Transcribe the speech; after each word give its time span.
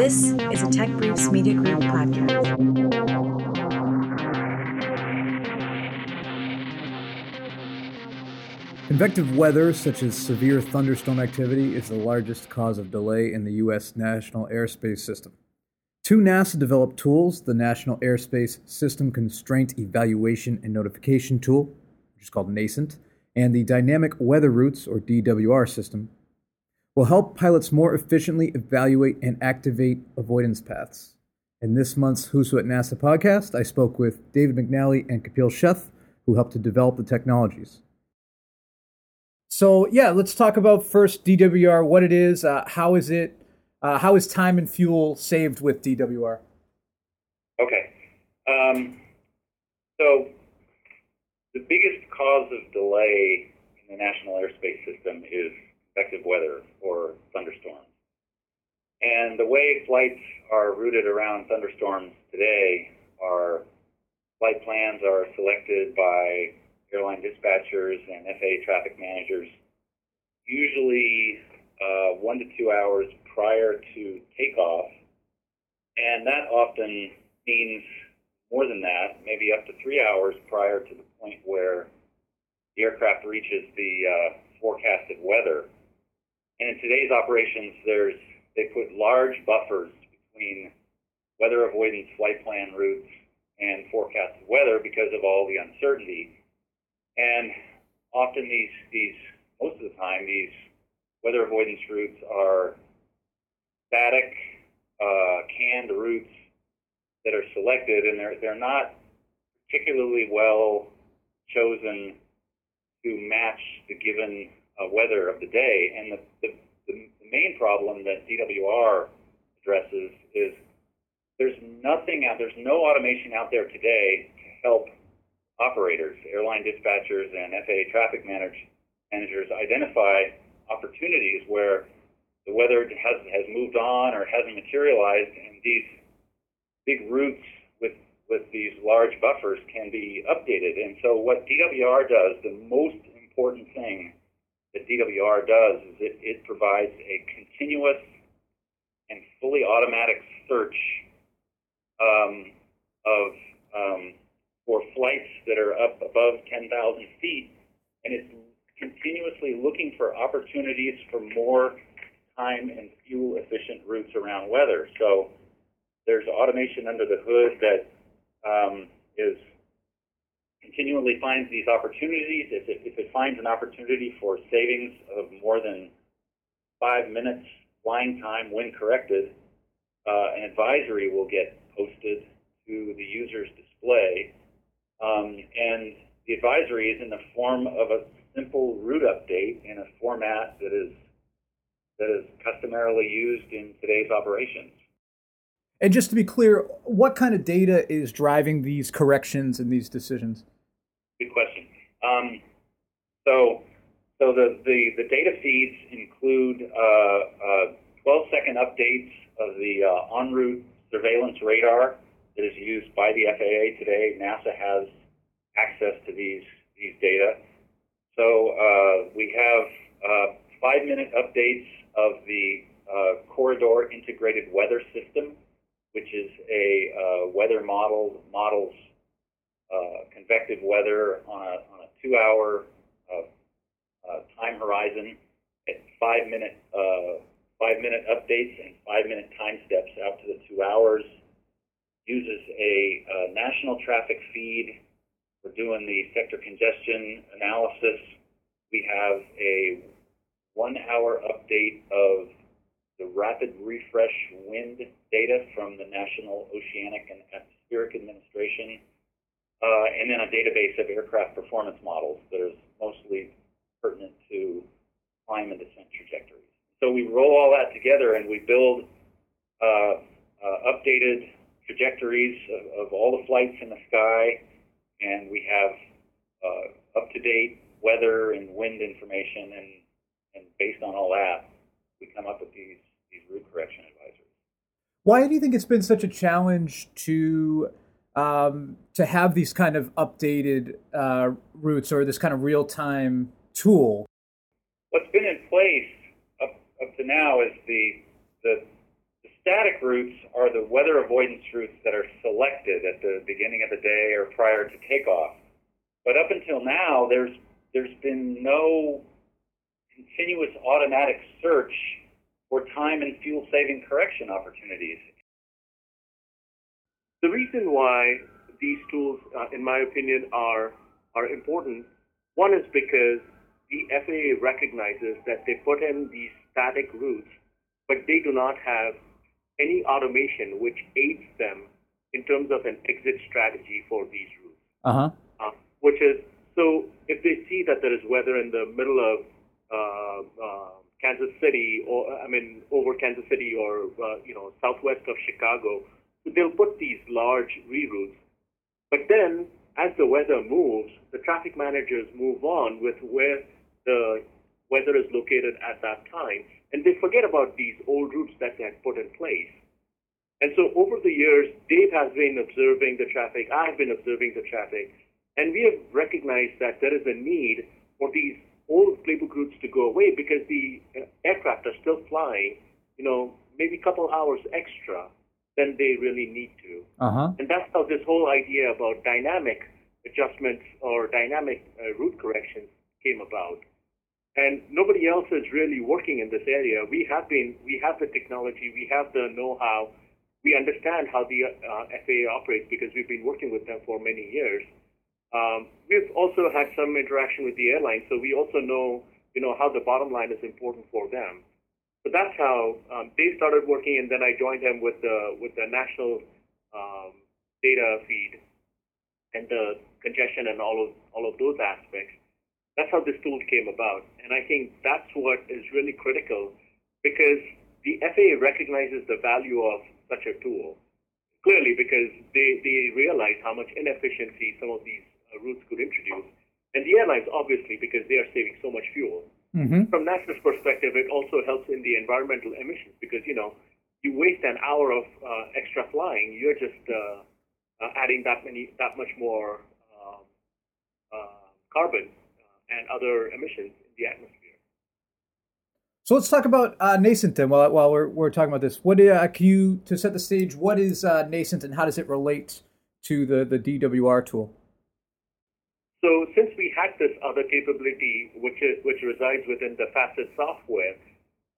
This 0.00 0.32
is 0.50 0.62
a 0.62 0.70
Tech 0.70 0.88
Briefs 0.92 1.30
Media 1.30 1.52
Group 1.52 1.80
podcast. 1.80 2.56
Convective 8.86 9.36
weather, 9.36 9.74
such 9.74 10.02
as 10.02 10.16
severe 10.16 10.62
thunderstorm 10.62 11.20
activity, 11.20 11.76
is 11.76 11.90
the 11.90 11.96
largest 11.96 12.48
cause 12.48 12.78
of 12.78 12.90
delay 12.90 13.30
in 13.30 13.44
the 13.44 13.52
U.S. 13.64 13.94
National 13.94 14.46
Airspace 14.46 15.00
System. 15.00 15.32
Two 16.02 16.16
NASA 16.16 16.58
developed 16.58 16.96
tools 16.96 17.42
the 17.42 17.52
National 17.52 17.98
Airspace 17.98 18.66
System 18.66 19.12
Constraint 19.12 19.78
Evaluation 19.78 20.60
and 20.62 20.72
Notification 20.72 21.38
Tool, 21.38 21.64
which 22.14 22.22
is 22.22 22.30
called 22.30 22.48
NASCENT, 22.48 22.96
and 23.36 23.54
the 23.54 23.64
Dynamic 23.64 24.14
Weather 24.18 24.50
Routes, 24.50 24.86
or 24.86 24.98
DWR, 24.98 25.68
system, 25.68 26.08
will 26.94 27.04
help 27.04 27.36
pilots 27.36 27.70
more 27.70 27.94
efficiently 27.94 28.48
evaluate 28.54 29.16
and 29.22 29.36
activate 29.40 29.98
avoidance 30.16 30.60
paths. 30.60 31.14
In 31.62 31.74
this 31.74 31.96
month's 31.96 32.26
Who's 32.26 32.50
Who 32.50 32.58
at 32.58 32.64
NASA 32.64 32.94
podcast, 32.94 33.54
I 33.54 33.62
spoke 33.62 33.98
with 33.98 34.32
David 34.32 34.56
McNally 34.56 35.08
and 35.08 35.22
Kapil 35.22 35.50
Sheth, 35.50 35.90
who 36.26 36.34
helped 36.34 36.52
to 36.52 36.58
develop 36.58 36.96
the 36.96 37.04
technologies. 37.04 37.80
So, 39.48 39.86
yeah, 39.88 40.10
let's 40.10 40.34
talk 40.34 40.56
about 40.56 40.84
first 40.84 41.24
DWR, 41.24 41.84
what 41.84 42.02
it 42.02 42.12
is, 42.12 42.44
uh, 42.44 42.64
how 42.66 42.94
is 42.94 43.10
it, 43.10 43.36
uh, 43.82 43.98
how 43.98 44.14
is 44.14 44.26
time 44.26 44.58
and 44.58 44.70
fuel 44.70 45.16
saved 45.16 45.60
with 45.60 45.82
DWR? 45.82 46.38
Okay. 47.60 47.92
Um, 48.48 49.00
so, 50.00 50.28
the 51.52 51.66
biggest 51.68 52.08
cause 52.16 52.50
of 52.52 52.72
delay 52.72 53.52
in 53.88 53.96
the 53.96 54.02
National 54.02 54.34
Airspace 54.34 54.84
System 54.86 55.24
is 55.30 55.52
convective 55.94 56.24
weather 56.24 56.62
or 56.80 57.14
thunderstorms. 57.32 57.86
And 59.02 59.38
the 59.38 59.46
way 59.46 59.84
flights 59.86 60.20
are 60.52 60.74
routed 60.74 61.06
around 61.06 61.48
thunderstorms 61.48 62.12
today 62.30 62.98
are 63.22 63.62
flight 64.38 64.62
plans 64.64 65.00
are 65.04 65.26
selected 65.36 65.94
by 65.96 66.52
airline 66.92 67.22
dispatchers 67.22 68.00
and 68.10 68.26
FAA 68.26 68.64
traffic 68.64 68.98
managers, 68.98 69.48
usually 70.46 71.38
uh, 71.80 72.20
one 72.20 72.38
to 72.38 72.44
two 72.58 72.70
hours 72.70 73.06
prior 73.34 73.80
to 73.94 74.20
takeoff. 74.36 74.90
And 75.96 76.26
that 76.26 76.48
often 76.50 77.10
means 77.46 77.84
more 78.52 78.66
than 78.66 78.80
that, 78.82 79.20
maybe 79.24 79.52
up 79.52 79.66
to 79.66 79.72
three 79.82 80.00
hours 80.00 80.34
prior 80.48 80.80
to 80.80 80.94
the 80.94 81.04
point 81.20 81.40
where 81.44 81.86
the 82.76 82.82
aircraft 82.82 83.24
reaches 83.24 83.64
the 83.76 84.02
uh, 84.06 84.38
forecasted 84.60 85.18
weather. 85.22 85.64
And 86.60 86.68
in 86.68 86.76
today's 86.80 87.10
operations, 87.10 87.74
there's 87.86 88.20
they 88.54 88.68
put 88.74 88.92
large 88.92 89.34
buffers 89.46 89.90
between 90.12 90.72
weather 91.40 91.64
avoidance 91.68 92.08
flight 92.16 92.44
plan 92.44 92.74
routes 92.76 93.08
and 93.60 93.90
forecasted 93.90 94.44
weather 94.46 94.78
because 94.82 95.08
of 95.16 95.24
all 95.24 95.48
the 95.48 95.56
uncertainty. 95.56 96.36
And 97.16 97.50
often 98.12 98.44
these 98.44 98.70
these 98.92 99.16
most 99.60 99.76
of 99.76 99.90
the 99.90 99.96
time 99.96 100.26
these 100.26 100.52
weather 101.24 101.46
avoidance 101.46 101.80
routes 101.88 102.20
are 102.30 102.76
static 103.88 104.34
uh, 105.00 105.38
canned 105.48 105.90
routes 105.90 106.28
that 107.24 107.32
are 107.34 107.44
selected, 107.54 108.04
and 108.04 108.18
they're 108.18 108.36
they're 108.40 108.58
not 108.58 108.92
particularly 109.70 110.28
well 110.30 110.88
chosen 111.48 112.16
to 113.04 113.16
match 113.28 113.60
the 113.88 113.94
given 113.94 114.50
uh, 114.80 114.88
weather 114.90 115.28
of 115.28 115.40
the 115.40 115.46
day. 115.46 115.94
And 115.98 116.12
the, 116.12 116.18
the, 116.42 116.48
the, 116.88 116.94
main 117.30 117.54
problem 117.58 118.02
that 118.02 118.26
DWR 118.26 119.06
addresses 119.62 120.10
is 120.34 120.50
there's 121.38 121.54
nothing 121.78 122.26
out, 122.26 122.42
there's 122.42 122.58
no 122.58 122.82
automation 122.82 123.30
out 123.38 123.52
there 123.52 123.68
today 123.68 124.34
to 124.34 124.66
help 124.66 124.86
operators, 125.60 126.18
airline 126.26 126.64
dispatchers, 126.66 127.30
and 127.30 127.54
FAA 127.62 127.86
traffic 127.92 128.26
manage, 128.26 128.66
managers 129.12 129.46
identify 129.54 130.34
opportunities 130.74 131.46
where 131.46 131.86
the 132.48 132.52
weather 132.52 132.82
has, 132.82 133.22
has 133.30 133.46
moved 133.54 133.76
on 133.76 134.12
or 134.12 134.26
hasn't 134.26 134.58
materialized, 134.58 135.30
and 135.30 135.62
these 135.62 135.86
big 136.84 137.06
routes 137.08 137.46
with 137.80 137.92
with 138.28 138.42
these 138.52 138.72
large 138.84 139.14
buffers 139.20 139.58
can 139.72 139.90
be 139.90 140.24
updated. 140.26 140.82
And 140.82 140.96
so 141.02 141.16
what 141.16 141.46
DWR 141.46 142.08
does, 142.08 142.42
the 142.42 142.58
most 142.68 142.96
important 143.22 143.66
thing 143.74 144.14
that 144.74 144.86
DWR 144.86 145.46
does 145.46 145.82
is 145.88 145.96
it, 146.00 146.18
it 146.22 146.44
provides 146.44 146.92
a 146.94 147.24
continuous 147.26 148.00
and 149.10 149.20
fully 149.40 149.64
automatic 149.64 150.22
search 150.48 150.76
um, 152.00 152.52
of 153.06 153.32
um, 153.76 154.14
for 154.66 154.82
flights 154.94 155.28
that 155.46 155.58
are 155.58 155.74
up 155.74 155.96
above 155.98 156.40
10,000 156.48 156.70
feet, 157.20 157.50
and 158.04 158.14
it's 158.14 158.30
continuously 158.78 159.60
looking 159.62 159.94
for 159.96 160.16
opportunities 160.16 160.94
for 161.10 161.20
more 161.20 161.76
time 162.36 162.70
and 162.70 162.88
fuel 163.06 163.36
efficient 163.36 163.82
routes 163.86 164.10
around 164.14 164.48
weather. 164.48 164.88
So 164.98 165.28
there's 166.06 166.26
automation 166.28 166.88
under 166.88 167.04
the 167.04 167.20
hood 167.26 167.60
that 167.60 167.86
um, 168.48 168.88
is 169.18 169.36
continually 170.70 171.18
finds 171.20 171.50
these 171.50 171.66
opportunities. 171.66 172.46
If 172.50 172.68
it, 172.68 172.82
if 172.84 172.98
it 172.98 173.10
finds 173.12 173.38
an 173.38 173.46
opportunity 173.46 174.14
for 174.20 174.38
savings 174.50 174.94
of 175.16 175.26
more 175.42 175.60
than 175.60 175.90
five 176.78 177.10
minutes 177.10 177.46
flying 177.82 178.20
time 178.22 178.52
when 178.52 178.72
corrected, 178.78 179.34
uh, 180.06 180.34
an 180.36 180.44
advisory 180.44 181.10
will 181.12 181.28
get 181.28 181.58
posted 181.76 182.22
to 182.66 182.94
the 182.96 183.02
user's 183.02 183.48
display. 183.56 184.34
Um, 185.02 185.36
and 185.58 185.96
the 186.26 186.34
advisory 186.34 186.92
is 186.92 187.02
in 187.02 187.10
the 187.10 187.20
form 187.34 187.66
of 187.66 187.90
a 187.90 188.04
simple 188.34 188.76
route 188.76 189.02
update 189.02 189.64
in 189.64 189.78
a 189.78 189.84
format 190.00 190.56
that 190.60 190.72
is 190.72 190.92
that 191.98 192.08
is 192.08 192.24
customarily 192.42 193.06
used 193.06 193.52
in 193.52 193.74
today's 193.80 194.10
operations. 194.10 194.72
And 195.82 195.92
just 195.92 196.08
to 196.10 196.16
be 196.16 196.24
clear, 196.24 196.66
what 196.84 197.14
kind 197.14 197.34
of 197.34 197.44
data 197.44 197.90
is 197.92 198.10
driving 198.10 198.62
these 198.62 198.90
corrections 198.90 199.60
and 199.60 199.70
these 199.70 199.88
decisions? 199.88 200.44
Good 201.20 201.32
question. 201.32 201.68
Um, 202.00 202.40
so, 203.28 203.62
so 204.18 204.32
the, 204.32 204.58
the, 204.64 204.96
the, 204.96 205.06
data 205.08 205.36
feeds 205.42 205.76
include 205.92 206.72
uh, 206.72 207.20
uh, 207.44 207.64
12 208.02 208.26
second 208.32 208.56
updates 208.56 209.12
of 209.38 209.54
the 209.60 209.84
uh, 209.84 210.18
en 210.18 210.32
route 210.32 210.64
surveillance 210.90 211.36
radar 211.44 211.96
that 212.36 212.42
is 212.42 212.56
used 212.56 212.94
by 212.96 213.12
the 213.12 213.28
FAA 213.36 213.78
today. 213.78 214.16
NASA 214.16 214.56
has 214.56 214.88
access 215.60 216.00
to 216.06 216.12
these, 216.12 216.42
these 216.76 216.96
data. 217.02 217.36
So 218.16 218.56
uh, 218.56 219.12
we 219.14 219.36
have 219.36 219.66
uh, 220.00 220.26
five 220.60 220.88
minute 220.88 221.12
updates 221.12 221.68
of 222.00 222.24
the 222.26 222.64
uh, 222.88 223.28
corridor 223.28 223.92
integrated 223.92 224.48
weather 224.52 224.80
system 224.94 225.36
which 225.92 226.08
is 226.14 226.30
a 226.50 226.92
uh, 226.94 227.30
weather 227.34 227.62
model 227.64 228.22
models 228.32 228.74
uh, 229.70 230.04
convective 230.12 230.58
weather 230.62 231.20
on 231.26 231.42
a, 231.42 231.56
on 231.72 231.78
a 231.86 231.88
two-hour 232.02 232.64
uh, 233.12 233.26
uh 234.10 234.20
time 234.40 234.58
horizon 234.58 235.16
at 235.68 235.76
five-minute 235.98 236.56
uh, 236.74 237.22
five-minute 237.58 238.04
updates 238.10 238.56
and 238.64 238.74
five-minute 238.86 239.30
time 239.38 239.60
steps 239.66 239.92
out 240.06 240.18
to 240.20 240.26
the 240.26 240.38
two 240.48 240.62
hours. 240.62 241.04
Uses 242.06 242.40
a 242.58 243.04
uh, 243.06 243.32
national 243.32 243.78
traffic 243.84 244.18
feed 244.32 244.80
for 245.42 245.52
doing 245.52 245.86
the 245.86 246.10
sector 246.14 246.38
congestion 246.38 247.22
analysis. 247.36 248.00
We 248.72 248.88
have 248.88 249.22
a 249.38 249.84
one-hour 250.54 251.20
update 251.28 251.82
of 251.92 252.28
the 252.98 253.06
rapid 253.14 253.54
refresh 253.62 254.12
wind 254.46 254.78
data 255.10 255.46
from 255.54 255.78
the 255.78 255.88
National 255.88 256.48
Oceanic 256.52 257.08
and 257.10 257.20
Atmospheric 257.32 257.96
Administration, 257.96 258.80
uh, 259.62 259.84
and 260.00 260.10
then 260.10 260.20
a 260.20 260.28
database 260.28 260.78
of 260.80 260.88
aircraft 260.88 261.34
performance 261.34 261.76
models 261.84 262.18
that 262.30 262.40
is 262.40 262.56
mostly 262.80 263.30
pertinent 263.82 264.12
to 264.30 264.62
climb 265.26 265.50
and 265.50 265.60
descent 265.60 265.86
trajectories. 265.92 266.40
So 266.82 266.90
we 266.90 267.06
roll 267.06 267.36
all 267.36 267.52
that 267.52 267.74
together 267.74 268.14
and 268.14 268.28
we 268.28 268.40
build 268.40 268.84
uh, 269.60 270.00
uh, 270.40 270.72
updated 270.72 271.28
trajectories 271.66 272.38
of, 272.50 272.86
of, 272.86 272.92
all 272.92 273.16
the 273.20 273.26
flights 273.26 273.56
in 273.60 273.68
the 273.68 273.76
sky, 273.88 274.42
and 275.00 275.30
we 275.30 275.46
have 275.46 275.70
uh, 276.42 277.00
up-to-date 277.00 277.62
weather 277.82 278.32
and 278.32 278.48
wind 278.54 278.80
information, 278.80 279.52
and, 279.54 279.68
and 280.34 280.44
based 280.58 280.82
on 280.82 280.94
all 280.94 281.10
that, 281.10 281.48
we 282.00 282.08
come 282.16 282.26
up 282.26 282.40
with 282.40 282.52
these 282.54 282.78
these 283.12 283.22
route 283.30 283.44
correction 283.52 283.84
advisories. 283.84 284.30
Why 285.02 285.26
do 285.26 285.34
you 285.34 285.40
think 285.40 285.54
it's 285.54 285.64
been 285.64 285.82
such 285.82 286.04
a 286.04 286.08
challenge 286.08 286.88
to 287.06 287.70
um, 288.16 288.76
to 288.94 289.06
have 289.06 289.34
these 289.34 289.52
kind 289.52 289.76
of 289.76 289.94
updated 289.94 290.74
uh, 290.94 291.30
routes 291.54 291.92
or 291.92 292.04
this 292.04 292.18
kind 292.18 292.34
of 292.34 292.42
real 292.42 292.64
time 292.64 293.32
tool? 293.54 294.06
What's 294.90 295.10
been 295.12 295.24
in 295.24 295.40
place 295.48 295.90
up, 296.42 296.60
up 296.82 296.96
to 296.96 297.04
now 297.04 297.40
is 297.40 297.52
the, 297.66 298.02
the, 298.42 298.54
the 299.22 299.30
static 299.40 299.80
routes 299.82 300.16
are 300.36 300.52
the 300.52 300.66
weather 300.68 301.02
avoidance 301.04 301.44
routes 301.54 301.74
that 301.84 301.94
are 301.94 302.06
selected 302.22 302.84
at 302.84 303.00
the 303.02 303.22
beginning 303.26 303.62
of 303.62 303.70
the 303.70 303.82
day 303.82 304.14
or 304.18 304.26
prior 304.34 304.68
to 304.68 304.76
takeoff. 304.88 305.36
But 306.04 306.16
up 306.16 306.30
until 306.30 306.64
now, 306.64 307.06
there's 307.08 307.36
there's 307.72 307.94
been 308.02 308.42
no 308.42 309.00
continuous 309.94 310.50
automatic 310.66 311.20
search 311.42 311.72
for 312.48 312.64
time 312.74 313.02
and 313.02 313.16
fuel 313.22 313.46
saving 313.52 313.84
correction 313.88 314.28
opportunities. 314.28 314.98
The 317.22 317.28
reason 317.28 317.72
why 317.72 318.18
these 318.60 318.78
tools, 318.90 319.20
uh, 319.36 319.46
in 319.52 319.64
my 319.64 319.78
opinion, 319.78 320.28
are 320.32 320.72
are 321.14 321.26
important. 321.26 321.86
One 322.34 322.54
is 322.54 322.64
because 322.72 323.20
the 323.70 323.86
FAA 323.90 324.40
recognizes 324.42 325.16
that 325.26 325.44
they 325.46 325.60
put 325.64 325.82
in 325.82 326.08
these 326.12 326.30
static 326.52 326.90
routes, 326.94 327.28
but 327.88 327.98
they 328.06 328.20
do 328.24 328.32
not 328.32 328.54
have 328.58 328.94
any 329.60 329.84
automation 329.84 330.58
which 330.60 330.78
aids 330.96 331.26
them 331.38 331.66
in 332.12 332.24
terms 332.24 332.50
of 332.50 332.64
an 332.64 332.78
exit 332.88 333.20
strategy 333.28 333.84
for 333.88 334.06
these 334.10 334.28
routes. 334.42 334.62
Uh-huh. 334.84 335.10
Uh, 335.38 335.50
which 335.80 336.00
is 336.00 336.24
so 336.56 336.84
if 337.08 337.22
they 337.22 337.46
see 337.48 337.62
that 337.66 337.82
there 337.82 337.92
is 337.92 338.00
weather 338.08 338.36
in 338.40 338.50
the 338.50 338.64
middle 338.76 338.98
of 338.98 339.18
uh, 339.70 340.20
uh, 340.42 340.70
Kansas 341.00 341.30
City, 341.40 341.84
or 341.86 342.08
I 342.20 342.28
mean 342.28 342.62
over 342.70 342.94
Kansas 342.94 343.24
City, 343.28 343.54
or 343.54 343.92
uh, 344.02 344.18
you 344.24 344.34
know 344.34 344.52
southwest 344.60 345.06
of 345.08 345.16
Chicago, 345.26 345.84
they'll 346.24 346.50
put 346.50 346.78
these 346.78 347.00
large 347.08 347.50
reroutes. 347.70 348.16
But 348.90 349.00
then, 349.08 349.46
as 349.78 349.92
the 349.96 350.06
weather 350.06 350.42
moves, 350.42 350.92
the 351.12 351.18
traffic 351.18 351.56
managers 351.56 352.06
move 352.14 352.44
on 352.44 352.82
with 352.82 352.96
where 353.02 353.42
the 353.86 354.22
weather 354.70 354.96
is 354.96 355.06
located 355.12 355.54
at 355.64 355.80
that 355.82 356.04
time, 356.10 356.44
and 356.72 356.84
they 356.84 356.98
forget 357.00 357.24
about 357.24 357.56
these 357.56 357.74
old 357.86 358.12
routes 358.12 358.32
that 358.40 358.58
they 358.58 358.64
had 358.64 358.82
put 358.82 358.98
in 358.98 359.10
place. 359.16 359.50
And 360.40 360.52
so 360.56 360.72
over 360.74 360.96
the 361.02 361.12
years, 361.12 361.48
Dave 361.68 361.92
has 361.92 362.12
been 362.12 362.38
observing 362.40 362.96
the 362.98 363.10
traffic, 363.12 363.50
I've 363.52 363.76
been 363.76 363.90
observing 363.90 364.34
the 364.34 364.48
traffic, 364.48 364.92
and 365.36 365.52
we 365.52 365.64
have 365.64 365.80
recognized 365.92 366.58
that 366.60 366.80
there 366.80 366.94
is 366.94 367.06
a 367.06 367.14
need 367.14 367.66
for 367.98 368.10
these 368.12 368.36
old 368.68 368.98
playbook 369.04 369.34
routes 369.34 369.56
to 369.60 369.68
go 369.68 369.90
away 369.90 370.14
because 370.16 370.46
the 370.48 370.80
uh, 370.96 371.04
aircraft 371.24 371.66
are 371.66 371.76
still 371.82 372.00
flying, 372.08 372.56
you 372.96 373.04
know, 373.04 373.34
maybe 373.58 373.76
a 373.76 373.82
couple 373.82 374.08
hours 374.10 374.40
extra 374.52 375.08
than 375.56 375.76
they 375.78 375.96
really 376.00 376.26
need 376.26 376.52
to. 376.62 376.84
Uh-huh. 377.00 377.32
And 377.38 377.48
that's 377.48 377.68
how 377.72 377.84
this 377.84 378.00
whole 378.06 378.28
idea 378.28 378.70
about 378.70 379.02
dynamic 379.04 379.60
adjustments 380.06 380.64
or 380.80 381.08
dynamic 381.08 381.64
uh, 381.76 381.92
route 381.98 382.18
corrections 382.18 382.68
came 383.02 383.20
about. 383.20 383.60
And 384.36 384.62
nobody 384.70 385.08
else 385.08 385.26
is 385.32 385.44
really 385.52 385.80
working 385.80 386.20
in 386.20 386.30
this 386.30 386.46
area. 386.46 386.86
We 386.88 387.06
have 387.10 387.28
been, 387.28 387.56
we 387.64 387.82
have 387.82 387.98
the 387.98 388.06
technology, 388.06 388.70
we 388.72 388.88
have 388.92 389.12
the 389.12 389.28
know-how, 389.34 389.90
we 390.44 390.56
understand 390.56 391.08
how 391.12 391.26
the 391.28 391.50
uh, 391.50 391.84
FAA 392.06 392.30
operates 392.30 392.70
because 392.70 392.88
we've 392.94 393.08
been 393.08 393.26
working 393.26 393.50
with 393.50 393.66
them 393.66 393.80
for 393.84 393.98
many 393.98 394.30
years. 394.32 394.62
Um, 395.34 395.68
we've 395.88 396.10
also 396.16 396.50
had 396.50 396.72
some 396.74 396.96
interaction 396.96 397.44
with 397.44 397.56
the 397.56 397.70
airline, 397.70 398.02
so 398.08 398.18
we 398.18 398.32
also 398.32 398.58
know, 398.58 399.02
you 399.34 399.42
know, 399.42 399.54
how 399.58 399.68
the 399.68 399.82
bottom 399.84 400.10
line 400.12 400.32
is 400.32 400.42
important 400.42 400.86
for 400.90 401.10
them. 401.10 401.42
So 402.04 402.08
that's 402.12 402.32
how 402.38 402.80
um, 402.88 403.12
they 403.16 403.36
started 403.36 403.68
working, 403.68 404.00
and 404.00 404.08
then 404.08 404.24
I 404.24 404.32
joined 404.40 404.64
them 404.64 404.80
with 404.80 404.96
the 405.04 405.36
with 405.40 405.52
the 405.54 405.68
national 405.68 406.24
um, 406.72 407.12
data 407.62 408.00
feed 408.08 408.40
and 409.34 409.44
the 409.48 409.76
congestion 410.00 410.48
and 410.48 410.60
all 410.60 410.80
of 410.80 410.90
all 411.12 411.28
of 411.28 411.36
those 411.36 411.60
aspects. 411.60 412.16
That's 412.76 412.88
how 412.90 413.04
this 413.04 413.20
tool 413.20 413.38
came 413.52 413.68
about, 413.68 414.08
and 414.24 414.32
I 414.32 414.46
think 414.48 414.72
that's 414.80 415.10
what 415.12 415.44
is 415.52 415.60
really 415.76 415.92
critical 415.92 416.56
because 417.04 417.42
the 417.84 418.00
FAA 418.00 418.40
recognizes 418.40 419.04
the 419.08 419.20
value 419.20 419.60
of 419.60 419.80
such 420.08 420.24
a 420.24 420.36
tool 420.40 420.76
clearly 421.44 421.72
because 421.76 422.12
they, 422.36 422.60
they 422.60 422.92
realize 422.92 423.40
how 423.42 423.54
much 423.56 423.68
inefficiency 423.72 424.56
some 424.60 424.68
of 424.68 424.84
these 424.84 425.04
uh, 425.32 425.40
routes 425.40 425.64
could 425.68 425.80
introduce, 425.80 426.28
and 426.74 426.84
the 426.84 426.92
airlines 427.00 427.28
obviously 427.32 427.80
because 427.80 428.04
they 428.08 428.20
are 428.20 428.28
saving 428.32 428.56
so 428.60 428.70
much 428.70 428.84
fuel. 428.92 429.24
Mm-hmm. 429.56 429.90
From 429.90 430.06
NASA's 430.06 430.38
perspective, 430.44 430.94
it 430.94 431.10
also 431.10 431.42
helps 431.44 431.68
in 431.68 431.82
the 431.82 431.96
environmental 431.96 432.52
emissions 432.54 432.94
because 433.00 433.20
you 433.26 433.34
know 433.34 433.54
you 434.02 434.16
waste 434.16 434.44
an 434.44 434.56
hour 434.64 434.92
of 434.92 435.04
uh, 435.04 435.58
extra 435.58 435.84
flying, 435.90 436.38
you're 436.40 436.54
just 436.54 436.80
uh, 436.88 437.22
uh, 437.82 437.90
adding 437.96 438.22
that 438.24 438.44
many 438.44 438.70
that 438.78 438.96
much 438.96 439.10
more 439.18 439.60
um, 439.90 440.22
uh, 441.12 441.50
carbon 441.72 442.08
uh, 442.08 442.76
and 442.78 442.86
other 442.88 443.28
emissions 443.28 443.72
in 443.74 443.92
the 443.98 444.06
atmosphere. 444.06 444.36
So 446.04 446.14
let's 446.14 446.28
talk 446.28 446.44
about 446.44 446.76
uh, 446.80 446.96
NASCENT 446.96 447.36
then. 447.36 447.50
While, 447.50 447.70
while 447.70 447.92
we're, 447.92 448.08
we're 448.08 448.30
talking 448.30 448.50
about 448.50 448.62
this, 448.62 448.80
what 448.82 449.00
uh, 449.00 449.28
can 449.28 449.46
you 449.46 449.80
to 449.84 449.96
set 449.96 450.12
the 450.12 450.18
stage? 450.18 450.56
What 450.56 450.78
is 450.80 451.04
uh, 451.04 451.24
NASCENT 451.24 451.62
and 451.62 451.74
how 451.74 451.84
does 451.84 451.98
it 451.98 452.08
relate 452.08 452.62
to 453.04 453.26
the 453.26 453.44
the 453.44 453.58
DWR 453.58 454.24
tool? 454.24 454.52
So 456.00 456.26
since 456.34 456.50
we 456.56 456.72
had 456.72 456.96
this 456.98 457.12
other 457.20 457.44
capability, 457.44 458.32
which 458.40 458.56
is, 458.64 458.80
which 458.84 459.04
resides 459.04 459.44
within 459.44 459.76
the 459.76 459.92
FACET 459.92 460.32
software, 460.36 460.96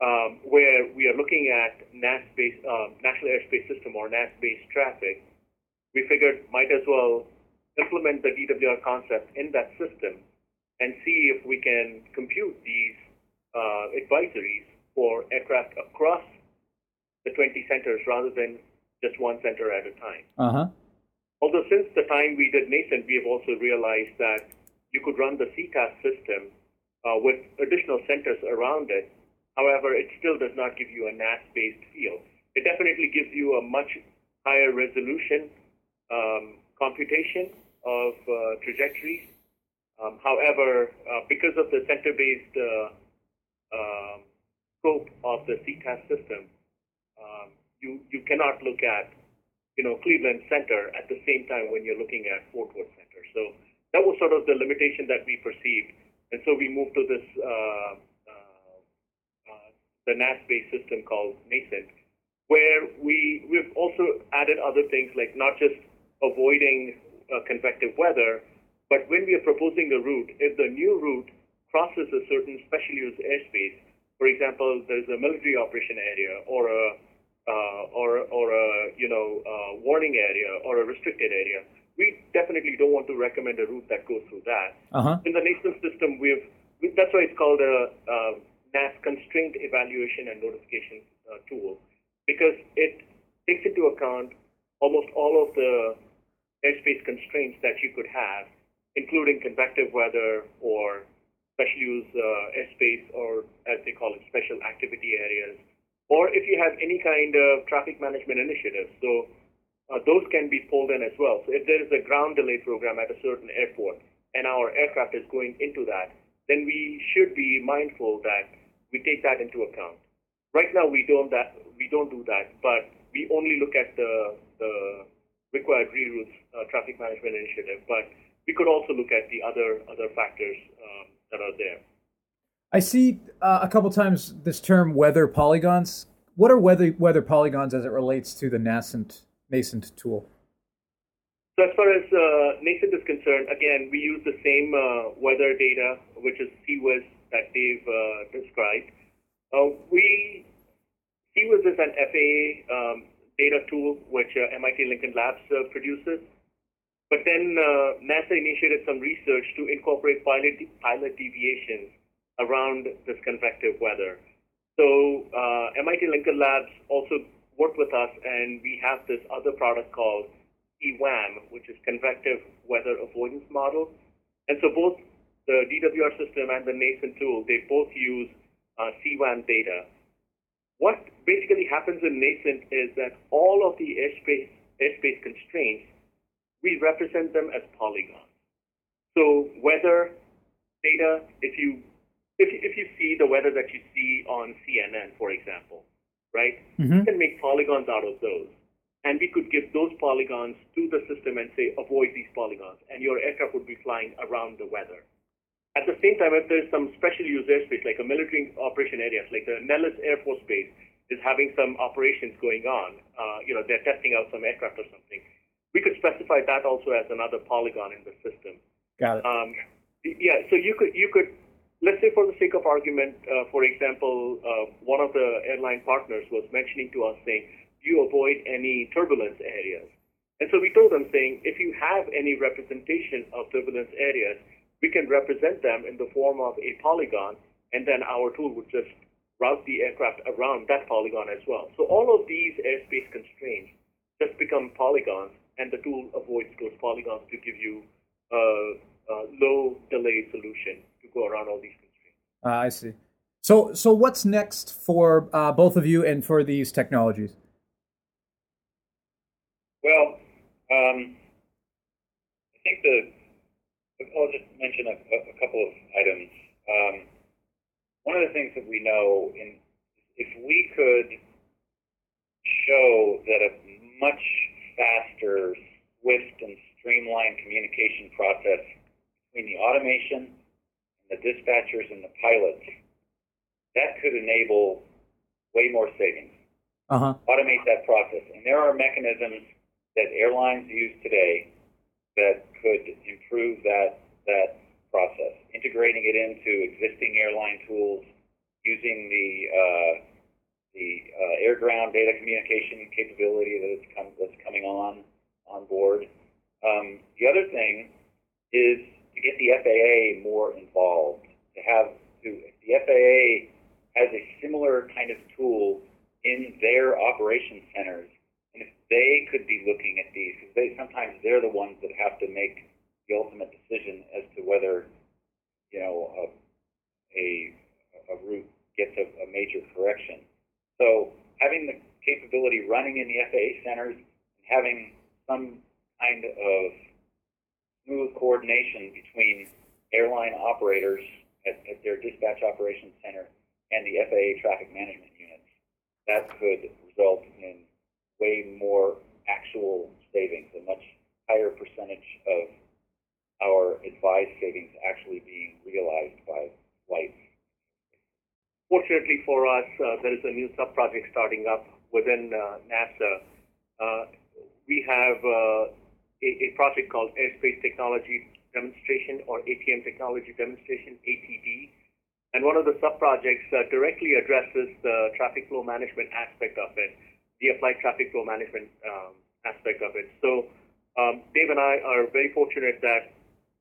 um, 0.03 0.43
where 0.43 0.91
we 0.99 1.07
are 1.07 1.15
looking 1.15 1.47
at 1.47 1.79
NAS-based 1.95 2.67
um, 2.67 2.99
National 3.07 3.39
Airspace 3.39 3.71
System 3.71 3.95
or 3.95 4.11
NAS-based 4.11 4.67
traffic, 4.75 5.23
we 5.95 6.03
figured 6.11 6.43
might 6.51 6.75
as 6.75 6.83
well 6.91 7.23
implement 7.79 8.23
the 8.23 8.35
DWR 8.35 8.83
concept 8.83 9.31
in 9.37 9.53
that 9.55 9.71
system 9.79 10.19
and 10.81 10.95
see 11.05 11.31
if 11.31 11.47
we 11.47 11.63
can 11.63 12.03
compute 12.13 12.59
these 12.67 12.99
uh, 13.55 13.95
advisories 13.95 14.67
for 14.95 15.25
aircraft 15.31 15.75
across 15.79 16.25
the 17.25 17.31
20 17.31 17.65
centers 17.71 18.01
rather 18.09 18.31
than 18.35 18.59
just 19.05 19.19
one 19.21 19.39
center 19.43 19.71
at 19.71 19.87
a 19.87 19.95
time. 20.03 20.25
Uh 20.37 20.51
huh. 20.51 20.67
Although 21.43 21.67
since 21.69 21.91
the 21.99 22.07
time 22.07 22.39
we 22.39 22.55
did 22.55 22.71
NASCENT, 22.71 23.05
we 23.11 23.19
have 23.19 23.27
also 23.27 23.59
realized 23.59 24.15
that 24.19 24.47
you 24.95 25.03
could 25.05 25.19
run 25.19 25.37
the 25.37 25.51
CTAS 25.51 25.91
system 25.99 26.55
uh, 27.03 27.19
with 27.19 27.43
additional 27.59 27.99
centers 28.07 28.39
around 28.47 28.91
it. 28.95 29.11
However, 29.59 29.93
it 29.93 30.07
still 30.23 30.39
does 30.39 30.55
not 30.55 30.79
give 30.79 30.89
you 30.89 31.09
a 31.09 31.13
NAS-based 31.13 31.83
feel. 31.93 32.23
It 32.55 32.63
definitely 32.63 33.11
gives 33.13 33.35
you 33.35 33.59
a 33.59 33.63
much 33.63 33.91
higher 34.47 34.71
resolution 34.71 35.51
um, 36.15 36.55
computation 36.79 37.51
of 37.85 38.15
uh, 38.23 38.63
trajectories. 38.63 39.27
Um, 39.99 40.21
however, 40.23 40.95
uh, 41.11 41.27
because 41.29 41.59
of 41.59 41.71
the 41.75 41.83
center-based 41.91 42.55
uh, 42.55 42.87
um, 43.75 44.21
scope 44.79 45.11
of 45.25 45.47
the 45.47 45.59
CTAS 45.67 46.07
system, 46.07 46.47
um, 47.19 47.51
you, 47.83 47.99
you 48.11 48.23
cannot 48.23 48.63
look 48.63 48.83
at 48.83 49.11
you 49.77 49.85
know, 49.85 49.97
Cleveland 50.05 50.45
Center 50.49 50.93
at 50.93 51.09
the 51.09 51.17
same 51.25 51.49
time 51.49 51.73
when 51.73 51.85
you're 51.85 51.99
looking 51.99 52.29
at 52.29 52.45
Fort 52.53 52.69
Worth 52.77 52.93
Center. 52.93 53.23
So 53.33 53.57
that 53.97 54.05
was 54.05 54.17
sort 54.21 54.33
of 54.33 54.45
the 54.45 54.57
limitation 54.57 55.09
that 55.09 55.25
we 55.25 55.41
perceived. 55.41 55.97
And 56.33 56.41
so 56.45 56.57
we 56.57 56.69
moved 56.69 56.97
to 56.97 57.05
this, 57.09 57.25
uh, 57.41 57.93
uh, 58.29 58.79
uh, 59.49 59.69
the 60.09 60.17
NAS-based 60.17 60.73
system 60.73 61.05
called 61.05 61.37
NASCENT, 61.49 61.89
where 62.49 62.89
we, 63.01 63.45
we've 63.49 63.73
also 63.77 64.21
added 64.33 64.57
other 64.61 64.85
things 64.89 65.13
like 65.17 65.33
not 65.37 65.57
just 65.61 65.77
avoiding 66.25 66.97
uh, 67.33 67.45
convective 67.49 67.97
weather, 67.97 68.45
but 68.89 69.09
when 69.09 69.25
we 69.25 69.37
are 69.37 69.45
proposing 69.45 69.93
a 69.93 70.01
route, 70.01 70.37
if 70.41 70.57
the 70.57 70.69
new 70.69 71.01
route 71.01 71.33
crosses 71.73 72.09
a 72.13 72.21
certain 72.29 72.61
special 72.69 72.93
use 72.97 73.17
airspace, 73.25 73.77
for 74.21 74.29
example, 74.29 74.85
there's 74.89 75.09
a 75.09 75.17
military 75.17 75.57
operation 75.57 75.97
area 75.97 76.45
or 76.47 76.69
a 76.69 76.97
uh, 77.49 77.83
or 77.91 78.23
or 78.31 78.55
a 78.55 78.93
you 78.97 79.09
know 79.09 79.43
uh, 79.43 79.81
warning 79.83 80.15
area 80.15 80.51
or 80.65 80.83
a 80.83 80.85
restricted 80.85 81.33
area, 81.33 81.67
we 81.99 82.23
definitely 82.33 82.77
don't 82.79 82.93
want 82.93 83.07
to 83.07 83.17
recommend 83.17 83.59
a 83.59 83.67
route 83.67 83.87
that 83.89 84.07
goes 84.07 84.23
through 84.29 84.43
that. 84.47 84.79
Uh-huh. 84.93 85.19
In 85.27 85.33
the 85.33 85.43
NASCENT 85.43 85.83
system, 85.83 86.19
we've 86.19 86.47
we, 86.81 86.95
that's 86.97 87.11
why 87.13 87.27
it's 87.27 87.39
called 87.39 87.61
a, 87.61 87.91
a 87.91 88.19
NAS 88.75 88.95
constraint 89.03 89.55
evaluation 89.59 90.31
and 90.31 90.43
notification 90.43 91.03
uh, 91.31 91.39
tool 91.49 91.79
because 92.27 92.55
it 92.77 93.03
takes 93.47 93.67
into 93.67 93.91
account 93.91 94.33
almost 94.81 95.09
all 95.15 95.43
of 95.43 95.55
the 95.55 95.95
airspace 96.63 97.03
constraints 97.05 97.59
that 97.63 97.79
you 97.83 97.91
could 97.95 98.07
have, 98.07 98.47
including 98.95 99.43
convective 99.43 99.91
weather 99.93 100.47
or 100.61 101.03
special 101.55 101.79
use 101.79 102.07
uh, 102.15 102.59
airspace 102.59 103.03
or 103.15 103.43
as 103.67 103.83
they 103.85 103.93
call 103.93 104.15
it, 104.15 104.23
special 104.31 104.59
activity 104.63 105.19
areas 105.19 105.59
or 106.09 106.29
if 106.31 106.47
you 106.47 106.59
have 106.59 106.75
any 106.81 106.99
kind 107.03 107.35
of 107.35 107.67
traffic 107.67 108.01
management 108.01 108.41
initiative. 108.41 108.89
So 109.01 109.27
uh, 109.93 110.01
those 110.07 110.25
can 110.31 110.49
be 110.49 110.65
pulled 110.71 110.91
in 110.91 111.03
as 111.03 111.13
well. 111.19 111.43
So 111.45 111.53
if 111.53 111.67
there 111.67 111.83
is 111.83 111.91
a 111.93 112.01
ground 112.07 112.37
delay 112.37 112.63
program 112.65 112.97
at 112.99 113.11
a 113.11 113.19
certain 113.21 113.49
airport 113.53 114.01
and 114.35 114.47
our 114.47 114.71
aircraft 114.73 115.15
is 115.15 115.25
going 115.31 115.57
into 115.61 115.85
that, 115.87 116.15
then 116.49 116.65
we 116.65 117.03
should 117.13 117.35
be 117.35 117.61
mindful 117.65 118.21
that 118.25 118.49
we 118.93 119.03
take 119.05 119.23
that 119.23 119.41
into 119.41 119.63
account. 119.69 119.97
Right 120.53 120.73
now, 120.75 120.87
we 120.87 121.05
don't 121.09 121.31
that 121.31 121.57
we 121.79 121.89
don't 121.89 122.11
do 122.11 122.25
that, 122.29 122.53
but 122.61 122.89
we 123.13 123.29
only 123.33 123.57
look 123.61 123.73
at 123.73 123.97
the 123.97 124.37
the 124.61 124.73
required 125.53 125.89
reroutes 125.93 126.37
uh, 126.53 126.69
traffic 126.69 127.01
management 127.01 127.37
initiative. 127.37 127.81
But 127.89 128.09
we 128.47 128.53
could 128.53 128.69
also 128.69 128.93
look 128.93 129.13
at 129.13 129.29
the 129.33 129.41
other 129.41 129.81
other 129.89 130.13
factors 130.13 130.57
um, 130.77 131.07
that 131.33 131.41
are 131.41 131.57
there. 131.57 131.81
I 132.75 132.81
see 132.81 133.21
uh, 133.43 133.61
a 133.63 133.69
couple 133.69 133.91
times 133.91 134.35
this 134.45 134.59
term 134.59 134.95
weather 134.95 135.29
polygons. 135.29 136.07
what 136.37 136.51
are 136.51 136.57
weather 136.57 136.95
weather 136.99 137.21
polygons 137.21 137.75
as 137.75 137.85
it 137.85 137.93
relates 137.93 138.33
to 138.41 138.49
the 138.49 138.57
NASCENT 138.57 139.23
NASCENT 139.53 139.95
tool? 139.95 140.27
So 141.59 141.69
as 141.69 141.77
far 141.77 141.93
as 141.93 142.05
uh, 142.09 142.65
NASCENT 142.65 142.97
is 142.97 143.05
concerned, 143.05 143.49
again, 143.53 143.91
we 143.93 143.99
use 143.99 144.25
the 144.25 144.39
same 144.43 144.73
uh, 144.73 145.13
weather 145.21 145.53
data, 145.53 146.01
which 146.17 146.41
is 146.41 146.49
CIWS 146.65 147.05
that 147.31 147.53
Dave 147.53 147.85
uh, 147.85 148.33
described. 148.33 148.89
Uh, 149.53 149.77
we 149.91 150.47
CIWS 151.37 151.69
is 151.69 151.79
an 151.79 151.93
FAA 151.93 152.73
um, 152.73 153.05
data 153.37 153.61
tool 153.69 153.99
which 154.09 154.33
uh, 154.33 154.57
MIT 154.57 154.89
Lincoln 154.89 155.13
Labs 155.15 155.45
produces. 155.73 156.25
But 157.11 157.21
then 157.27 157.53
NASA 158.01 158.33
initiated 158.33 158.89
some 158.89 158.99
research 158.99 159.45
to 159.61 159.69
incorporate 159.69 160.25
pilot 160.25 160.57
pilot 160.81 161.19
deviations 161.19 161.93
around 162.41 162.87
this 163.07 163.17
convective 163.25 163.77
weather. 163.81 164.19
So 164.79 165.29
MIT 165.79 166.09
Lincoln 166.09 166.39
Labs 166.39 166.73
also 166.89 167.21
worked 167.59 167.77
with 167.77 167.93
us, 167.93 168.11
and 168.25 168.61
we 168.63 168.81
have 168.83 169.01
this 169.07 169.21
other 169.29 169.53
product 169.53 169.93
called 169.93 170.27
CWAM, 170.81 171.51
which 171.51 171.69
is 171.69 171.77
Convective 171.85 172.41
Weather 172.69 172.97
Avoidance 172.99 173.45
Model. 173.51 173.91
And 174.49 174.59
so 174.61 174.75
both 174.75 174.99
the 175.47 175.65
DWR 175.71 176.11
system 176.19 176.51
and 176.51 176.67
the 176.67 176.73
NASCENT 176.73 177.19
tool, 177.19 177.45
they 177.47 177.65
both 177.69 177.89
use 177.95 178.31
uh, 178.79 178.91
CWAM 179.05 179.47
data. 179.47 179.85
What 180.79 180.99
basically 181.27 181.67
happens 181.71 182.01
in 182.03 182.19
NASCENT 182.19 182.67
is 182.73 182.91
that 182.97 183.15
all 183.31 183.63
of 183.69 183.79
the 183.79 183.97
airspace, 184.03 184.49
airspace 184.81 185.23
constraints, 185.23 185.87
we 186.63 186.81
represent 186.83 187.33
them 187.33 187.51
as 187.55 187.63
polygons. 187.79 188.27
So 189.17 189.49
weather 189.63 190.11
data, 190.83 191.21
if 191.43 191.59
you 191.59 191.83
if 192.39 192.49
you, 192.53 192.61
if 192.63 192.77
you 192.77 192.87
see 192.99 193.17
the 193.19 193.27
weather 193.27 193.51
that 193.51 193.73
you 193.73 193.81
see 193.95 194.25
on 194.29 194.55
CNN, 194.65 195.17
for 195.19 195.31
example, 195.31 195.85
right, 196.35 196.59
mm-hmm. 196.79 197.01
you 197.01 197.05
can 197.05 197.19
make 197.19 197.41
polygons 197.41 197.89
out 197.89 198.05
of 198.05 198.21
those 198.21 198.49
and 199.05 199.19
we 199.19 199.29
could 199.35 199.51
give 199.51 199.67
those 199.75 199.91
polygons 199.99 200.55
to 200.75 200.87
the 200.91 201.03
system 201.11 201.39
and 201.39 201.51
say, 201.59 201.75
avoid 201.75 202.15
these 202.15 202.31
polygons, 202.39 202.79
and 202.87 203.03
your 203.03 203.19
aircraft 203.19 203.55
would 203.55 203.67
be 203.67 203.75
flying 203.83 204.15
around 204.23 204.59
the 204.63 204.69
weather. 204.71 205.03
At 205.75 205.89
the 205.91 205.99
same 205.99 206.21
time, 206.23 206.37
if 206.39 206.47
there's 206.47 206.71
some 206.71 206.95
special 207.01 207.27
use 207.27 207.49
airspace, 207.51 207.83
like 207.83 207.99
a 207.99 208.07
military 208.07 208.55
operation 208.61 209.03
area, 209.03 209.27
like 209.33 209.49
the 209.49 209.59
Nellis 209.65 209.97
Air 210.05 210.23
Force 210.23 210.43
Base 210.47 210.71
is 211.11 211.19
having 211.25 211.51
some 211.59 211.75
operations 211.83 212.37
going 212.39 212.63
on, 212.69 213.01
uh, 213.19 213.39
you 213.43 213.57
know, 213.57 213.65
they're 213.67 213.83
testing 213.83 214.15
out 214.15 214.31
some 214.31 214.45
aircraft 214.45 214.79
or 214.79 214.87
something, 214.93 215.21
we 215.75 215.81
could 215.83 215.97
specify 215.99 216.45
that 216.47 216.63
also 216.63 216.93
as 216.93 217.09
another 217.11 217.41
polygon 217.43 217.91
in 217.97 218.05
the 218.05 218.15
system. 218.23 218.61
Got 219.01 219.19
it. 219.19 219.27
Um, 219.27 219.57
yeah, 220.05 220.47
so 220.47 220.55
you 220.55 220.77
could, 220.79 220.95
you 220.95 221.11
could, 221.11 221.33
for 222.15 222.27
the 222.27 222.37
sake 222.39 222.55
of 222.55 222.67
argument, 222.67 223.17
uh, 223.27 223.51
for 223.51 223.65
example, 223.65 224.39
uh, 224.41 224.73
one 224.85 225.01
of 225.01 225.13
the 225.13 225.43
airline 225.49 225.83
partners 225.85 226.25
was 226.31 226.45
mentioning 226.53 226.91
to 226.93 227.05
us 227.05 227.17
saying, 227.25 227.45
Do 227.83 227.91
you 227.91 228.07
avoid 228.07 228.45
any 228.47 228.91
turbulence 228.95 229.41
areas. 229.41 229.89
And 230.41 230.51
so 230.51 230.59
we 230.59 230.75
told 230.75 230.91
them 230.91 231.07
saying, 231.15 231.43
if 231.47 231.59
you 231.63 231.71
have 231.79 232.11
any 232.11 232.35
representation 232.35 233.31
of 233.31 233.47
turbulence 233.55 233.95
areas, 233.95 234.43
we 234.83 234.91
can 234.91 235.07
represent 235.07 235.63
them 235.63 235.87
in 235.87 235.97
the 235.97 236.11
form 236.11 236.43
of 236.43 236.59
a 236.59 236.75
polygon, 236.83 237.39
and 237.73 237.87
then 237.87 238.03
our 238.03 238.35
tool 238.35 238.51
would 238.59 238.67
just 238.67 238.91
route 239.39 239.63
the 239.67 239.83
aircraft 239.83 240.19
around 240.27 240.67
that 240.67 240.89
polygon 240.91 241.31
as 241.31 241.39
well. 241.47 241.71
So 241.77 241.87
all 241.87 242.11
of 242.11 242.27
these 242.27 242.59
airspace 242.67 243.07
constraints 243.15 243.71
just 244.19 244.39
become 244.39 244.75
polygons, 244.75 245.31
and 245.59 245.71
the 245.71 245.79
tool 245.79 246.11
avoids 246.11 246.51
those 246.59 246.75
polygons 246.81 247.23
to 247.31 247.37
give 247.39 247.55
you 247.55 247.87
a, 248.33 248.43
a 249.15 249.17
low 249.39 249.79
delay 249.91 250.27
solution 250.31 250.83
to 251.03 251.07
go 251.15 251.27
around 251.27 251.47
all 251.47 251.63
these 251.63 251.75
constraints. 251.79 251.92
Uh, 252.45 252.51
I 252.51 252.69
see. 252.69 252.93
So, 253.43 253.75
so 253.75 253.93
what's 253.93 254.25
next 254.25 254.73
for 254.85 255.29
uh, 255.33 255.53
both 255.53 255.77
of 255.77 255.87
you 255.87 256.07
and 256.07 256.25
for 256.25 256.45
these 256.45 256.71
technologies? 256.71 257.37
Well, 259.83 260.19
um, 260.71 261.17
I 262.55 262.59
think 262.63 262.83
the 262.83 263.13
I'll 264.17 264.31
just 264.31 264.45
mention 264.59 264.87
a, 264.87 264.95
a 264.95 265.35
couple 265.39 265.63
of 265.63 265.73
items. 265.99 266.31
Um, 266.69 266.95
one 268.05 268.17
of 268.17 268.29
the 268.29 268.35
things 268.35 268.53
that 268.55 268.67
we 268.67 268.83
know, 268.83 269.31
in, 269.35 269.59
if 270.17 270.29
we 270.43 270.71
could 270.75 271.19
show 272.67 273.23
that 273.27 273.41
a 273.43 273.51
much 274.01 274.23
faster, 274.77 275.55
swift, 276.01 276.43
and 276.43 276.57
streamlined 276.79 277.39
communication 277.39 278.11
process 278.17 278.63
between 279.31 279.55
the 279.55 279.59
automation 279.59 280.35
the 281.13 281.21
dispatchers 281.21 281.93
and 281.93 282.03
the 282.03 282.13
pilots, 282.25 282.65
that 283.77 284.01
could 284.01 284.17
enable 284.17 284.83
way 285.55 285.69
more 285.73 285.89
savings. 286.01 286.33
Uh-huh. 286.89 287.15
Automate 287.29 287.65
that 287.69 287.85
process. 287.85 288.25
And 288.35 288.45
there 288.45 288.59
are 288.59 288.73
mechanisms 288.73 289.45
that 289.97 290.09
airlines 290.17 290.69
use 290.69 290.97
today 291.03 291.53
that 292.17 292.45
could 292.61 292.85
improve 293.05 293.63
that 293.65 294.01
that 294.27 294.61
process, 294.93 295.35
integrating 295.55 296.05
it 296.05 296.17
into 296.17 296.53
existing 296.69 297.17
airline 297.17 297.59
tools, 297.67 298.05
using 298.65 299.09
the 299.09 299.29
uh, 299.53 299.93
the 300.75 301.03
uh, 301.13 301.45
air 301.45 301.57
ground 301.57 301.93
data 301.93 302.13
communication 302.19 302.89
capability 302.97 303.61
that 303.61 303.73
is 303.81 303.85
com- 303.97 304.17
that's 304.21 304.37
coming 304.45 304.65
on 304.65 305.05
on 305.49 305.67
board. 305.67 306.09
Um, 306.65 307.01
the 307.19 307.27
other 307.27 307.49
thing 307.51 307.91
is 308.53 308.79
get 309.23 309.39
the 309.39 309.51
FAA 309.63 310.23
more 310.29 310.57
involved. 310.57 311.27
To 311.57 311.61
have 311.63 311.87
to 312.25 312.29
the 312.67 312.73
FAA 312.87 313.53
has 313.95 314.09
a 314.13 314.23
similar 314.41 314.89
kind 314.95 315.11
of 315.11 315.19
tool 315.37 315.81
in 316.25 316.55
their 316.61 316.99
operation 316.99 317.61
centers 317.77 318.09
and 318.55 318.63
if 318.63 318.71
they 318.89 319.29
could 319.31 319.47
be 319.47 319.65
looking 319.67 319.99
at 319.99 320.13
these 320.15 320.35
because 320.39 320.55
they 320.55 320.75
sometimes 320.79 321.19
they're 321.23 321.41
the 321.41 321.51
ones 321.51 321.77
that 321.83 321.91
have 321.99 322.19
to 322.21 322.29
make 322.29 322.71
the 323.09 323.15
ultimate 323.17 323.51
decision 323.51 324.05
as 324.17 324.25
to 324.37 324.43
whether 324.43 324.87
you 325.73 325.81
know 325.81 326.13
a 326.17 326.25
a, 327.19 327.53
a 328.13 328.17
route 328.25 328.49
gets 328.79 328.97
a, 328.97 329.05
a 329.25 329.27
major 329.29 329.61
correction. 329.77 330.21
So 330.81 331.13
having 331.41 331.67
the 331.67 331.77
capability 332.05 332.65
running 332.69 332.97
in 332.99 333.09
the 333.09 333.21
FAA 333.29 333.61
centers 333.69 333.97
having 334.49 334.93
some 335.29 335.59
kind 336.01 336.25
of 336.25 336.73
smooth 337.87 338.15
coordination 338.15 338.93
between 338.95 339.49
airline 339.93 340.33
operators 340.35 341.03
at, 341.47 341.59
at 341.69 341.83
their 341.85 342.01
dispatch 342.01 342.43
operations 342.43 342.93
center 343.05 343.27
and 343.73 343.87
the 343.87 343.99
FAA 344.09 344.41
traffic 344.41 344.69
management 344.73 345.13
units, 345.19 345.51
that 346.07 346.29
could 346.39 346.71
result 346.87 347.25
in 347.39 347.65
way 348.21 348.57
more 348.61 348.97
actual 349.29 349.91
savings, 350.13 350.49
a 350.55 350.63
much 350.67 350.83
higher 351.29 351.51
percentage 351.51 352.05
of 352.27 352.49
our 353.43 353.75
advised 353.83 354.35
savings 354.41 354.71
actually 354.87 355.23
being 355.25 355.59
realized 355.67 356.21
by 356.27 356.51
flights. 356.87 357.19
Fortunately 358.69 359.23
for 359.27 359.47
us, 359.47 359.67
uh, 359.81 360.01
there 360.03 360.15
is 360.15 360.25
a 360.25 360.33
new 360.33 360.49
sub-project 360.57 361.09
starting 361.13 361.47
up 361.51 361.67
within 361.93 362.31
uh, 362.33 362.59
NASA. 362.71 363.13
Uh, 363.81 364.05
we 364.69 364.85
have 364.89 365.19
uh, 365.25 365.82
a, 366.23 366.31
a, 366.47 366.49
project 366.55 366.91
called 366.91 367.11
Airspace 367.19 367.61
Technology 367.61 368.31
Demonstration 368.55 369.27
or 369.27 369.41
ATM 369.43 369.85
Technology 369.85 370.35
Demonstration, 370.39 370.99
ATD. 371.03 371.71
And 372.35 372.45
one 372.45 372.57
of 372.57 372.65
the 372.65 372.79
sub-projects 372.81 373.51
uh, 373.53 373.69
directly 373.69 374.15
addresses 374.17 374.73
the 374.83 375.13
traffic 375.19 375.49
flow 375.51 375.63
management 375.63 376.09
aspect 376.15 376.57
of 376.57 376.73
it 376.77 376.97
the 377.43 377.51
applied 377.51 377.83
traffic 377.83 378.15
flow 378.15 378.25
management 378.25 378.71
um, 378.87 379.19
aspect 379.45 379.83
of 379.83 379.99
it. 379.99 380.07
So 380.23 380.47
um, 380.97 381.27
Dave 381.35 381.51
and 381.51 381.59
I 381.59 381.83
are 381.83 382.07
very 382.15 382.31
fortunate 382.33 382.79
that 382.81 383.11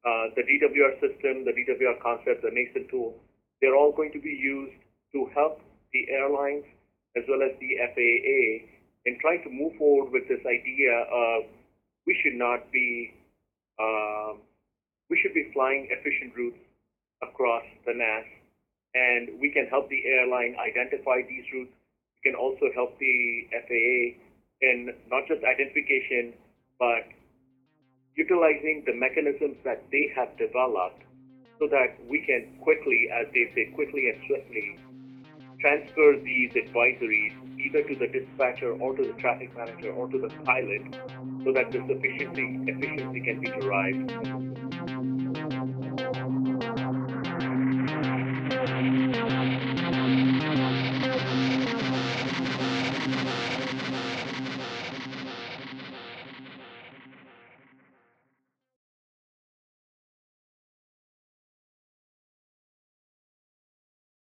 uh, 0.06 0.30
the 0.38 0.46
DWR 0.46 1.02
system, 1.02 1.44
the 1.44 1.52
DWR 1.52 1.98
concept, 2.00 2.46
the 2.46 2.54
NASCENT 2.54 2.90
tool, 2.94 3.18
they're 3.60 3.76
all 3.76 3.92
going 3.92 4.14
to 4.14 4.22
be 4.22 4.32
used 4.32 4.78
to 5.14 5.26
help 5.34 5.60
the 5.94 6.06
airlines 6.14 6.64
as 7.18 7.26
well 7.28 7.42
as 7.42 7.52
the 7.60 7.76
FAA 7.92 8.70
in 9.10 9.18
trying 9.20 9.42
to 9.44 9.50
move 9.50 9.74
forward 9.78 10.14
with 10.14 10.30
this 10.30 10.40
idea 10.46 10.94
of 11.10 11.50
we 12.06 12.18
should 12.24 12.36
not 12.36 12.72
be 12.72 13.14
um, 13.80 14.40
we 15.10 15.20
should 15.22 15.34
be 15.34 15.52
flying 15.54 15.88
efficient 15.92 16.36
routes 16.36 16.60
across 17.22 17.64
the 17.86 17.94
NAS, 17.94 18.26
and 18.94 19.40
we 19.40 19.52
can 19.52 19.68
help 19.68 19.90
the 19.90 20.02
airline 20.06 20.56
identify 20.56 21.22
these 21.28 21.44
routes. 21.54 21.74
We 22.24 22.32
can 22.32 22.40
also 22.40 22.72
help 22.74 22.98
the 23.00 23.48
FAA 23.52 24.18
in 24.62 24.94
not 25.10 25.28
just 25.28 25.44
identification, 25.44 26.34
but 26.80 27.10
utilizing 28.16 28.84
the 28.86 28.94
mechanisms 28.94 29.58
that 29.64 29.84
they 29.92 30.12
have 30.16 30.38
developed 30.38 31.04
so 31.60 31.68
that 31.68 31.98
we 32.10 32.22
can 32.26 32.58
quickly, 32.62 33.10
as 33.14 33.28
they 33.34 33.52
say, 33.54 33.72
quickly 33.74 34.10
and 34.10 34.18
swiftly 34.28 34.78
transfer 35.60 36.18
these 36.24 36.52
advisories 36.54 37.34
either 37.60 37.84
to 37.84 37.96
the 37.96 38.08
dispatcher 38.08 38.74
or 38.82 38.96
to 38.98 39.04
the 39.06 39.14
traffic 39.22 39.56
manager 39.56 39.92
or 39.94 40.10
to 40.10 40.18
the 40.18 40.30
pilot 40.44 40.82
so 41.44 41.52
that 41.54 41.72
this 41.72 41.82
efficiency, 41.88 42.60
efficiency 42.68 43.20
can 43.22 43.40
be 43.40 43.50
derived. 43.50 44.71